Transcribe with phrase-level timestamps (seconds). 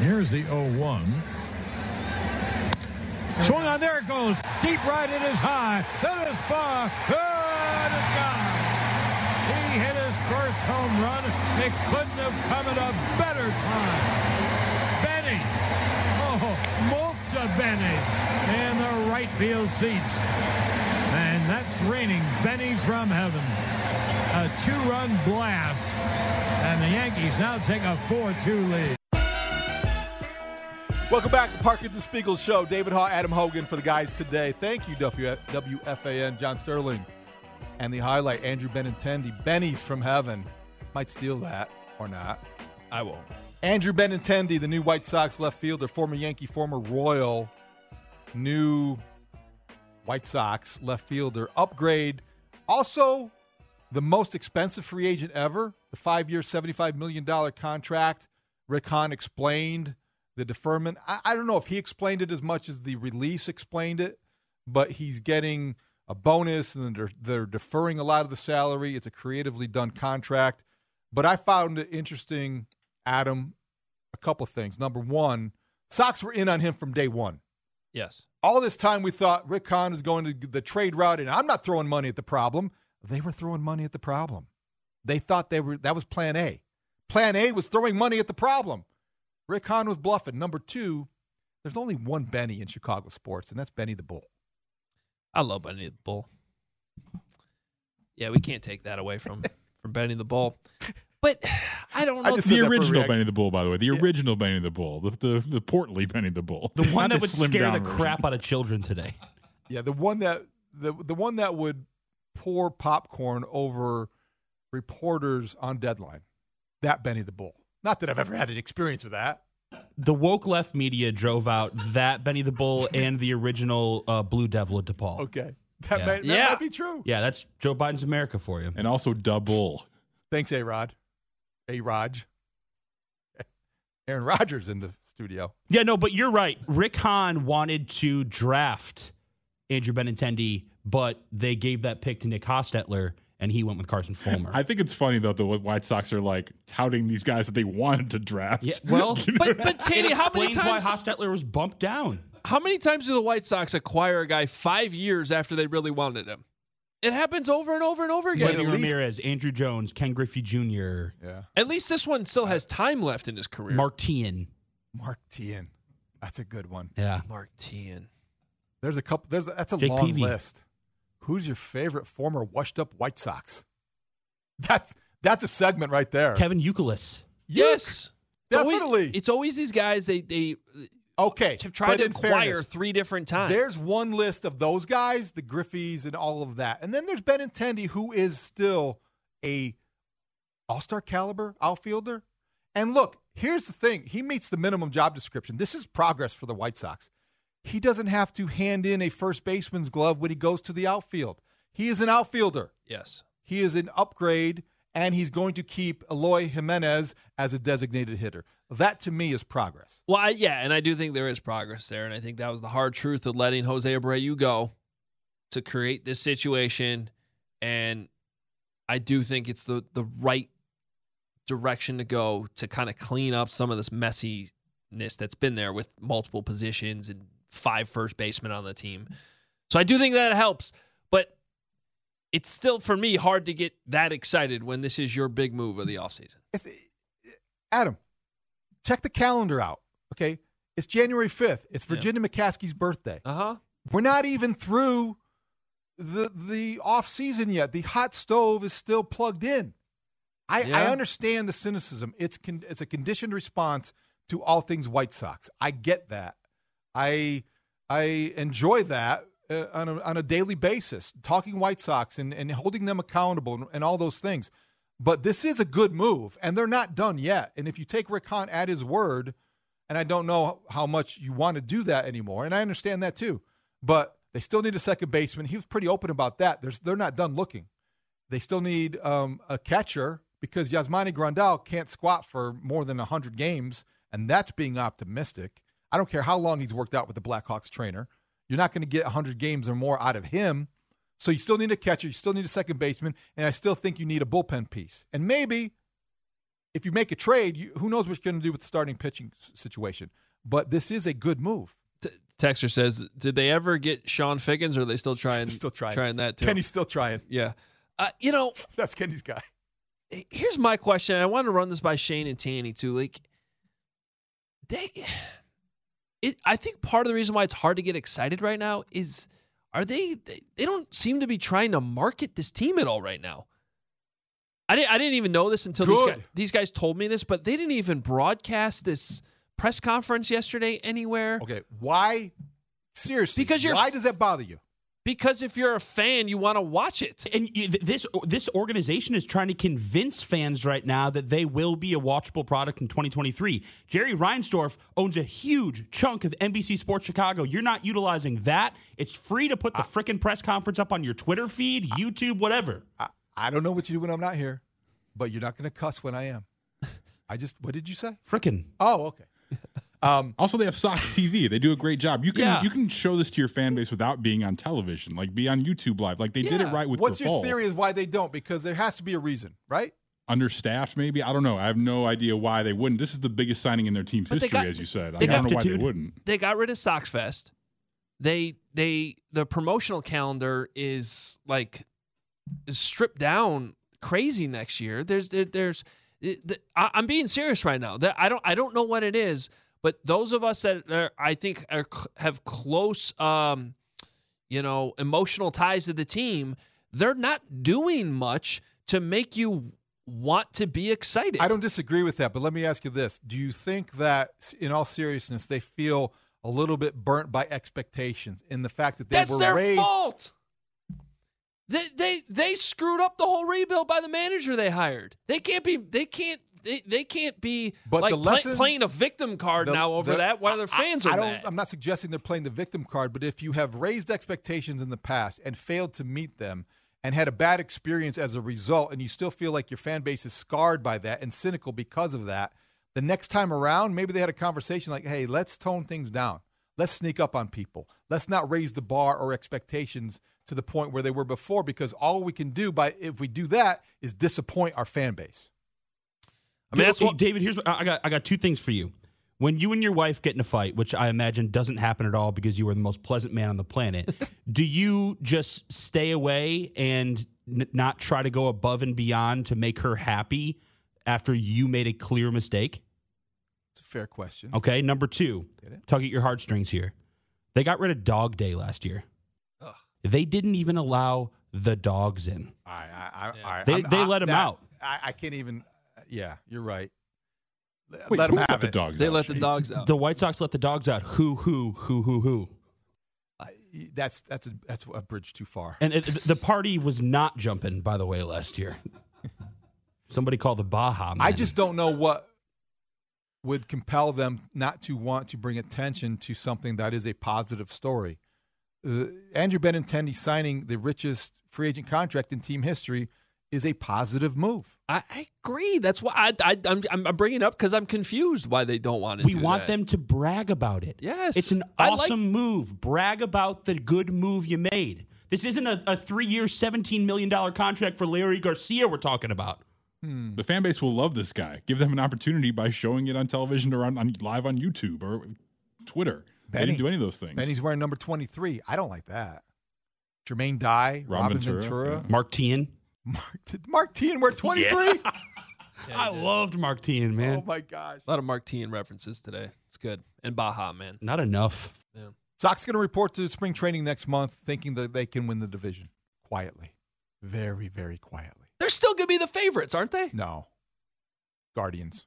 [0.00, 1.22] Here's the 0 1.
[3.42, 4.36] Swung on, there it goes.
[4.62, 5.86] Deep right, it is high.
[6.02, 6.86] That is far.
[6.86, 8.46] And it's gone.
[9.50, 11.22] He hit his first home run.
[11.62, 14.02] It couldn't have come at a better time.
[15.02, 15.38] Benny.
[16.30, 16.54] Oh,
[16.90, 17.98] Molta Benny.
[18.54, 20.14] In the right field seats.
[21.14, 23.42] And that's raining Benny's from heaven.
[24.34, 25.92] A two-run blast.
[26.62, 28.97] And the Yankees now take a 4-2 lead.
[31.10, 32.66] Welcome back to Parkins and Spiegel Show.
[32.66, 34.52] David Haugh, Adam Hoge in for the guys today.
[34.52, 37.02] Thank you, WFAN, John Sterling.
[37.78, 40.44] And the highlight, Andrew Benintendi, Benny's from heaven.
[40.94, 42.44] Might steal that or not.
[42.92, 43.24] I won't.
[43.62, 47.48] Andrew Benintendi, the new White Sox left fielder, former Yankee, former Royal,
[48.34, 48.98] new
[50.04, 51.48] White Sox left fielder.
[51.56, 52.20] Upgrade.
[52.68, 53.30] Also,
[53.92, 58.28] the most expensive free agent ever, the five year, $75 million contract.
[58.68, 59.94] Rick Hahn explained
[60.38, 60.96] the deferment.
[61.06, 64.18] I, I don't know if he explained it as much as the release explained it,
[64.66, 65.74] but he's getting
[66.08, 68.96] a bonus and they're, they're deferring a lot of the salary.
[68.96, 70.64] It's a creatively done contract.
[71.12, 72.66] But I found it interesting,
[73.04, 73.54] Adam,
[74.14, 74.78] a couple things.
[74.78, 75.52] Number one,
[75.90, 77.40] Sox were in on him from day one.
[77.92, 78.22] Yes.
[78.42, 81.46] All this time we thought Rick Hahn is going to the trade route, and I'm
[81.46, 82.70] not throwing money at the problem.
[83.02, 84.46] They were throwing money at the problem.
[85.04, 86.60] They thought they were that was plan A.
[87.08, 88.84] Plan A was throwing money at the problem.
[89.48, 90.38] Rick Hahn was bluffing.
[90.38, 91.08] Number two,
[91.64, 94.24] there's only one Benny in Chicago sports, and that's Benny the Bull.
[95.34, 96.28] I love Benny the Bull.
[98.16, 99.42] Yeah, we can't take that away from
[99.82, 100.58] from Benny the Bull.
[101.20, 101.42] But
[101.94, 102.36] I don't know.
[102.36, 103.76] just The said that for original Benny the Bull, by the way.
[103.76, 105.00] The original Benny the Bull.
[105.00, 106.72] The, the, the portly Benny the Bull.
[106.76, 107.84] The one that would scare the version.
[107.84, 109.14] crap out of children today.
[109.68, 110.42] Yeah, the one that
[110.72, 111.86] the the one that would
[112.34, 114.08] pour popcorn over
[114.72, 116.20] reporters on deadline.
[116.82, 117.54] That Benny the Bull.
[117.88, 119.44] Not that I've ever had an experience with that.
[119.96, 124.46] The woke left media drove out that Benny the Bull and the original uh, Blue
[124.46, 125.20] Devil at DePaul.
[125.20, 125.54] Okay.
[125.88, 126.04] That, Yeah.
[126.06, 126.48] might, that Yeah.
[126.50, 127.02] might be true.
[127.06, 128.70] Yeah, that's Joe Biden's America for you.
[128.76, 129.86] And also double.
[130.30, 130.92] Thanks, A Rod.
[131.66, 132.26] A Raj.
[134.06, 135.54] Aaron Rodgers in the studio.
[135.70, 136.58] Yeah, no, but you're right.
[136.66, 139.12] Rick Hahn wanted to draft
[139.70, 144.14] Andrew Benintendi, but they gave that pick to Nick Hostetler, and he went with Carson
[144.14, 144.50] Fulmer.
[144.52, 147.64] I think it's funny though the White Sox are like touting these guys that they
[147.64, 148.64] wanted to draft.
[148.64, 150.84] yeah, well, But but Tanny, how many times?
[150.84, 152.20] why Hostetler was bumped down.
[152.44, 155.90] how many times do the White Sox acquire a guy five years after they really
[155.90, 156.44] wanted him?
[157.00, 158.48] It happens over and over and over again.
[158.48, 161.42] But Manny Ramirez, Andruw Jones, Ken Griffey Jr., Yeah.
[161.56, 163.76] At least this one still has time left in his career.
[163.76, 164.48] Mark Teahen.
[164.92, 165.68] Mark Teahen.
[166.20, 166.90] That's a good one.
[166.98, 167.20] Yeah.
[167.28, 168.06] Mark Teahen.
[168.82, 169.26] There's a couple.
[169.30, 170.22] There's that's a Jake long Peavy.
[170.22, 170.64] list.
[171.28, 173.62] Who's your favorite former washed-up White Sox?
[174.58, 176.34] That's that's a segment right there.
[176.36, 177.18] Kevin Youkilis.
[177.46, 178.10] Yes,
[178.50, 179.10] It's always- Definitely.
[179.14, 180.06] it's always these guys.
[180.06, 180.56] They they
[181.18, 183.52] okay, have tried to in acquire fairness, three different times.
[183.52, 187.20] There's one list of those guys, the Griffeys and all of that, and then there's
[187.20, 188.98] Benintendi, who is still
[189.44, 189.74] a
[190.68, 192.22] All-Star caliber outfielder.
[192.74, 195.58] And look, here's the thing: he meets the minimum job description.
[195.58, 197.10] This is progress for the White Sox.
[197.68, 200.86] He doesn't have to hand in a first baseman's glove when he goes to the
[200.86, 201.40] outfield.
[201.72, 202.72] He is an outfielder.
[202.86, 203.22] yes.
[203.42, 204.62] He is an upgrade,
[204.94, 208.44] and he's going to keep Eloy Jimenez as a designated hitter.
[208.70, 210.02] That to me is progress.
[210.06, 212.50] Well, I, yeah, and I do think there is progress there, and I think that
[212.50, 214.72] was the hard truth of letting Jose Abreu go
[215.52, 217.08] to create this situation,
[217.62, 218.08] and
[218.86, 220.50] I do think it's the the right
[221.46, 224.50] direction to go to kind of clean up some of this messiness
[225.18, 229.08] that's been there with multiple positions and five first basemen on the team.
[229.70, 230.72] So I do think that helps,
[231.10, 231.36] but
[232.32, 235.78] it's still for me hard to get that excited when this is your big move
[235.78, 236.36] of the offseason.
[236.52, 236.66] It's,
[237.70, 237.96] Adam,
[238.86, 239.80] check the calendar out.
[240.14, 240.38] Okay,
[240.76, 241.66] it's January fifth.
[241.70, 243.20] It's Virginia McCaskey's birthday.
[243.24, 243.56] Uh huh.
[243.92, 245.18] We're not even through
[245.98, 247.72] the the off season yet.
[247.72, 249.74] The hot stove is still plugged in.
[250.48, 252.14] I, I understand the cynicism.
[252.18, 253.92] It's con, it's a conditioned response
[254.30, 255.50] to all things White Sox.
[255.60, 256.36] I get that.
[256.98, 257.44] I
[257.88, 258.02] I
[258.36, 262.84] enjoy that uh, on a on a daily basis, talking White Sox and, and holding
[262.84, 264.50] them accountable and, and all those things.
[265.00, 267.52] But this is a good move, and they're not done yet.
[267.56, 269.32] And if you take Rick at his word,
[269.88, 273.02] and I don't know how much you want to do that anymore, and I understand
[273.04, 273.40] that too.
[273.80, 275.46] But they still need a second baseman.
[275.46, 276.62] He was pretty open about that.
[276.62, 277.66] There's, they're not done looking.
[278.28, 283.36] They still need um, a catcher because Yasmani Grandal can't squat for more than 100
[283.36, 285.60] games, and that's being optimistic.
[285.92, 288.08] I don't care how long he's worked out with the Blackhawks trainer.
[288.48, 290.68] You're not going to get 100 games or more out of him.
[291.18, 293.74] So you still need a catcher, you still need a second baseman, and I still
[293.74, 295.04] think you need a bullpen piece.
[295.12, 295.72] And maybe
[296.74, 298.66] if you make a trade, you, who knows what you're going to do with the
[298.66, 300.10] starting pitching situation.
[300.44, 301.74] But this is a good move.
[302.00, 305.48] T- Texter says, did they ever get Chone Figgins, or are they still trying?
[305.48, 305.94] Still trying.
[305.94, 306.46] trying that too.
[306.46, 307.20] Kenny's still trying.
[307.28, 307.54] yeah.
[307.98, 309.42] Uh, you know, That's Kenny's guy.
[310.30, 311.16] here's my question.
[311.16, 312.96] I wanted to run this by Shane and Tanny too.
[312.96, 313.20] Like,
[314.68, 314.92] they,
[316.22, 316.36] it.
[316.44, 319.28] I think part of the reason why it's hard to get excited right now is,
[319.72, 320.14] are they?
[320.14, 323.46] They, they don't seem to be trying to market this team at all right now.
[324.68, 324.90] I didn't.
[324.92, 327.56] I didn't even know this until these guys, these guys told me this, but they
[327.56, 329.22] didn't even broadcast this
[329.56, 331.38] press conference yesterday anywhere.
[331.42, 332.32] Okay, why?
[332.94, 334.58] Seriously, Because you're- why does that bother you?
[335.08, 337.24] Because if you're a fan, you want to watch it.
[337.32, 341.76] And you, this this organization is trying to convince fans right now that they will
[341.76, 343.64] be a watchable product in 2023.
[343.86, 347.44] Jerry Reinsdorf owns a huge chunk of NBC Sports Chicago.
[347.44, 348.76] You're not utilizing that.
[348.98, 352.82] It's free to put the frickin' press conference up on your Twitter feed, YouTube, whatever.
[353.00, 354.60] I, I don't know what you do when I'm not here,
[355.16, 356.44] but you're not going to cuss when I am.
[357.30, 358.18] I just, what did you say?
[358.30, 358.66] Frickin'.
[358.78, 359.24] Oh, okay.
[360.02, 361.48] Um, Also, they have Sox TV.
[361.50, 362.24] They do a great job.
[362.24, 362.62] You can Yeah.
[362.62, 365.64] you can show this to your fan base without being on television, like be on
[365.64, 366.20] YouTube Live.
[366.20, 367.42] Like they did it right with the what's your fall.
[367.42, 368.32] theory is why they don't?
[368.32, 369.92] Because there has to be a reason, right?
[370.28, 371.22] Understaffed, maybe.
[371.22, 371.56] I don't know.
[371.58, 372.98] I have no idea why they wouldn't.
[373.00, 375.14] This is the biggest signing in their team's But history, got- as you said.
[375.14, 376.24] I they don't know why they wouldn't.
[376.26, 377.50] they got rid of Sox Fest.
[378.20, 381.86] They they the promotional calendar is like
[382.66, 385.02] is stripped down crazy next year.
[385.02, 385.82] There's there, there's
[386.20, 387.96] it- the, I, I'm being serious right now.
[387.96, 389.48] That I don't I don't know what it is,
[389.82, 391.86] but those of us that are, I think are,
[392.16, 393.74] have close um
[394.48, 396.56] you know emotional ties to the team,
[396.92, 399.72] they're not doing much to make you
[400.06, 401.40] want to be excited.
[401.40, 404.54] I don't disagree with that, but let me ask you this: Do you think that,
[404.58, 406.14] in all seriousness, they feel
[406.44, 409.80] a little bit burnt by expectations in the fact that they That's were their raised?
[409.80, 410.32] fault.
[411.68, 415.16] They, they they screwed up the whole rebuild by the manager they hired.
[415.26, 418.88] They can't be they can't they, they can't be But like the play- playing a
[418.88, 421.26] victim card The- now over the- that while their fans I, are I don't.
[421.26, 421.42] mad.
[421.44, 424.90] I'm not suggesting they're playing the victim card, but if you have raised expectations in
[424.90, 426.66] the past and failed to meet them
[427.04, 430.02] and had a bad experience as a result, and you still feel like your fan
[430.02, 432.52] base is scarred by that and cynical because of that,
[432.94, 436.40] the next time around, maybe they had a conversation like, "Hey, let's tone things down.
[436.76, 437.88] Let's sneak up on people.
[438.10, 441.92] Let's not raise the bar or expectations to the point where they were before, because
[441.92, 445.50] all we can do by if we do that is disappoint our fan base."
[446.72, 448.00] I mean, that's what, David, here's what I got.
[448.04, 448.92] I got two things for you.
[449.38, 452.14] When you and your wife get in a fight, which I imagine doesn't happen at
[452.14, 454.12] all because you are the most pleasant man on the planet,
[454.52, 459.54] do you just stay away and n- not try to go above and beyond to
[459.56, 460.58] make her happy
[461.06, 462.82] after you made a clear mistake?
[463.72, 464.50] It's a fair question.
[464.54, 464.82] Okay.
[464.82, 465.46] Number two,
[465.86, 466.92] tug at your heartstrings here.
[467.54, 469.04] They got rid of Dog Day last year.
[469.62, 469.74] Ugh.
[470.02, 472.52] They didn't even allow the dogs in.
[472.66, 474.60] I, I, I, I, They- I'm- they I- let 'em that- out.
[474.82, 475.64] I, I can't even.
[476.08, 476.90] Yeah, you're right.
[477.90, 478.72] Let- Wait, let who them let have the it.
[478.72, 479.12] dogs they out?
[479.12, 479.86] let the dogs out.
[479.86, 481.02] The White Sox let the dogs out.
[481.02, 482.48] Who, who, who, who, who?
[483.94, 485.76] That's that's a that's a bridge too far.
[485.82, 488.78] And it, the party was not jumping, by the way, last year.
[490.08, 491.14] Somebody called the Baja.
[491.14, 491.26] Man.
[491.26, 492.26] I just don't know what
[493.44, 497.70] would compel them not to want to bring attention to something that is a positive
[497.70, 498.18] story.
[498.86, 503.08] Uh, Andrew Benintendi signing the richest free agent contract in team history
[503.50, 504.76] is a positive move.
[504.88, 505.78] I, I agree.
[505.78, 509.00] That's why I, I I'm I'm bringing it up because I'm confused why they don't
[509.00, 509.26] want to.
[509.26, 509.66] we do want that.
[509.68, 510.96] them to brag about it.
[511.00, 511.36] Yes.
[511.36, 512.80] it's an I like- awesome move.
[512.80, 515.06] Brag about the good move you made.
[515.30, 518.88] This isn't a, a three-year, seventeen million dollar contract for Leury Garcia.
[518.88, 519.60] We're talking about.
[520.02, 520.34] Hmm.
[520.36, 521.60] The fan base will love this guy.
[521.66, 525.02] Give them an opportunity by showing it on television or on, on live on YouTube
[525.02, 525.26] or
[525.86, 526.24] Twitter.
[526.50, 527.34] They didn't do any of those things.
[527.36, 528.62] And he's wearing number 23.
[528.66, 529.42] I don't like that.
[530.26, 531.90] Jermaine Dye, Ron Robin Ventura, Ventura.
[531.96, 532.02] yeah.
[532.10, 532.68] Mark Teahen.
[533.12, 535.00] Mark, did Mark Teahen wear 23?
[535.88, 536.24] Yeah, I he did.
[536.24, 537.38] loved Martine, man.
[537.38, 538.00] Oh my gosh.
[538.06, 539.50] a lot of Mark Teahen references today.
[539.68, 540.02] It's good.
[540.24, 540.98] And Baja, man.
[541.00, 541.72] Not enough.
[542.40, 545.46] Sox going to report to spring training next month, thinking that they can win the
[545.48, 545.88] division
[546.24, 546.72] quietly,
[547.22, 548.44] very, very quietly.
[548.60, 550.10] They're still going to be the favorites, aren't they?
[550.12, 550.46] No,
[551.56, 552.06] Guardians,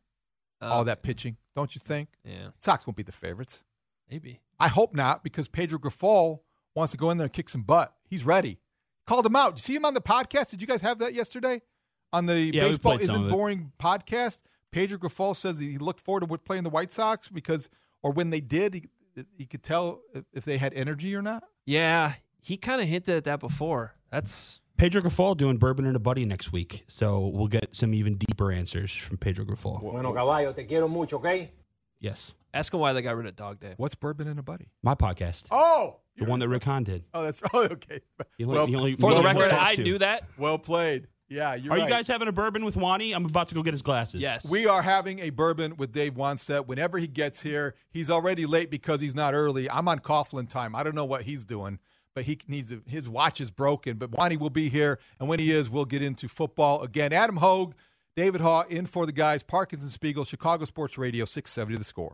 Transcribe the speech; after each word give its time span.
Uh, 0.62 0.68
all 0.72 0.84
that 0.86 1.02
pitching, 1.04 1.38
don't 1.56 1.74
you 1.76 1.80
think? 1.84 2.10
Yeah, 2.24 2.52
Sox 2.60 2.86
won't 2.88 2.96
be 2.98 3.04
the 3.04 3.12
favorites. 3.12 3.64
maybe. 4.10 4.40
I 4.60 4.68
hope 4.68 4.94
not, 4.94 5.24
because 5.24 5.50
Pedro 5.50 5.80
Grifol 5.80 6.42
wants 6.76 6.92
to 6.92 6.98
go 6.98 7.10
in 7.10 7.18
there 7.18 7.26
and 7.26 7.34
kick 7.34 7.50
some 7.50 7.64
butt. 7.64 7.94
He's 8.08 8.24
ready. 8.26 8.60
Called 9.12 9.26
him 9.26 9.36
out. 9.36 9.56
Did 9.56 9.60
you 9.60 9.62
see 9.64 9.76
him 9.76 9.84
on 9.84 9.94
the 9.94 10.00
podcast? 10.00 10.52
Did 10.52 10.62
you 10.62 10.68
guys 10.68 10.82
have 10.84 11.00
that 11.00 11.14
yesterday 11.14 11.62
on 12.14 12.28
the 12.28 12.40
Yeah, 12.40 12.64
baseball 12.70 12.98
isn't 12.98 13.26
it. 13.26 13.30
boring 13.30 13.74
podcast? 13.78 14.38
Pedro 14.72 14.98
Grifol 14.98 15.36
says 15.36 15.60
he 15.60 15.78
looked 15.78 16.00
forward 16.00 16.22
to 16.26 16.38
playing 16.38 16.64
the 16.64 16.70
White 16.70 16.94
Sox 16.94 17.28
because, 17.28 17.68
or 18.04 18.14
when 18.14 18.30
they 18.30 18.40
did, 18.40 18.74
he, 18.74 18.86
he 19.38 19.46
could 19.46 19.64
tell 19.64 20.00
if- 20.14 20.24
if 20.32 20.46
they 20.46 20.58
had 20.58 20.74
energy 20.76 21.14
or 21.14 21.22
not. 21.22 21.44
Yeah, 21.66 22.14
he 22.42 22.56
kind 22.56 22.80
of 22.80 22.88
hinted 22.88 23.18
at 23.18 23.26
that 23.26 23.42
before. 23.42 23.96
That's 24.12 24.62
Pedro 24.78 25.02
Grifol 25.02 25.36
doing 25.36 25.58
Bourbon 25.58 25.86
and 25.86 25.98
a 25.98 26.00
Buddy 26.00 26.24
next 26.24 26.54
week. 26.54 26.86
So 26.88 27.28
we'll 27.28 27.50
get 27.50 27.76
some 27.76 27.94
even 27.94 28.16
deeper 28.16 28.50
answers 28.50 28.94
from 28.96 29.18
Pedro 29.18 29.44
Grifol. 29.44 29.82
Bueno, 29.82 30.14
caballo, 30.14 30.54
te 30.56 30.64
quiero 30.64 30.88
mucho, 30.88 31.18
¿ok? 31.18 31.50
Yes. 32.02 32.34
ask 32.54 32.74
him 32.74 32.80
why 32.82 32.92
they 32.94 33.02
got 33.02 33.16
rid 33.16 33.28
of 33.28 33.36
Dog 33.38 33.60
Day. 33.62 33.76
What's 33.78 33.96
bourbon 33.96 34.28
and 34.28 34.38
a 34.40 34.44
buddy? 34.44 34.68
My 34.84 34.96
podcast. 34.96 35.46
Oh, 35.52 36.00
the 36.18 36.26
one 36.26 36.40
that 36.40 36.50
Rick 36.50 36.64
Hahn 36.66 36.84
did. 36.84 37.06
Oh, 37.14 37.24
that's 37.24 37.42
oh, 37.54 37.64
okay. 37.64 38.02
He 38.38 38.44
only- 38.44 38.58
well, 38.58 38.66
he 38.68 38.76
only- 38.76 38.96
For 38.98 39.08
we 39.08 39.14
the 39.14 39.20
only 39.20 39.34
record, 39.34 39.52
talked 39.52 39.64
I 39.64 39.76
to. 39.76 39.84
knew 39.84 39.98
that. 40.00 40.24
well 40.38 40.58
played. 40.58 41.08
Yeah, 41.30 41.56
you're 41.56 41.72
Are 41.72 41.78
right. 41.78 41.84
you 41.88 41.90
guys 41.90 42.08
having 42.10 42.28
a 42.28 42.34
bourbon 42.34 42.66
with 42.66 42.76
Wani? 42.76 43.14
I'm 43.14 43.24
about 43.24 43.48
to 43.50 43.56
go 43.56 43.64
get 43.64 43.74
his 43.74 43.82
glasses. 43.82 44.20
Yes. 44.22 44.50
We 44.52 44.66
are 44.68 44.82
having 44.82 45.20
a 45.20 45.30
bourbon 45.30 45.78
with 45.78 45.94
Dave 45.94 46.16
Wannstedt. 46.16 46.68
Whenever 46.68 46.98
he 46.98 47.08
gets 47.08 47.42
here, 47.42 47.76
he's 47.90 48.10
already 48.10 48.46
late 48.46 48.70
because 48.70 49.00
he's 49.00 49.16
not 49.16 49.34
early. 49.34 49.70
I'm 49.70 49.88
on 49.88 50.00
Coughlin 50.00 50.50
time. 50.50 50.76
I 50.76 50.84
don't 50.84 50.94
know 50.94 51.06
what 51.06 51.24
he's 51.24 51.46
doing, 51.46 51.80
but 52.16 52.26
he 52.26 52.38
needs 52.50 52.72
to, 52.72 52.82
his 52.86 53.08
watch 53.08 53.40
is 53.40 53.50
broken. 53.50 53.96
But 53.98 54.12
Wani 54.12 54.36
will 54.36 54.50
be 54.50 54.68
here, 54.68 55.00
and 55.22 55.30
when 55.30 55.40
he 55.40 55.52
is, 55.52 55.70
we'll 55.70 55.86
get 55.86 56.02
into 56.02 56.28
football 56.28 56.82
again. 56.82 57.14
Adam 57.14 57.38
Hoge, 57.38 57.72
David 58.16 58.42
Haugh 58.42 58.68
in 58.70 58.86
for 58.86 59.06
the 59.06 59.12
guys. 59.12 59.44
Parkins 59.44 59.84
and 59.84 59.92
Spiegel, 59.92 60.26
Chicago 60.26 60.66
Sports 60.66 60.98
Radio, 60.98 61.26
670 61.26 61.78
the 61.78 61.84
score. 61.84 62.14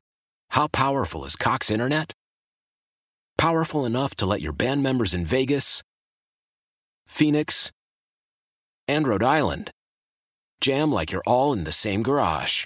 How 0.51 0.67
powerful 0.67 1.25
is 1.25 1.35
Cox 1.35 1.71
Internet? 1.71 2.13
Powerful 3.37 3.85
enough 3.85 4.15
to 4.15 4.25
let 4.25 4.41
your 4.41 4.53
band 4.53 4.83
members 4.83 5.13
in 5.13 5.25
Vegas, 5.25 5.81
Phoenix, 7.05 7.71
and 8.87 9.07
Rhode 9.07 9.23
Island 9.23 9.71
jam 10.61 10.91
like 10.91 11.11
you're 11.11 11.23
all 11.27 11.53
in 11.53 11.63
the 11.63 11.71
same 11.71 12.03
garage. 12.03 12.65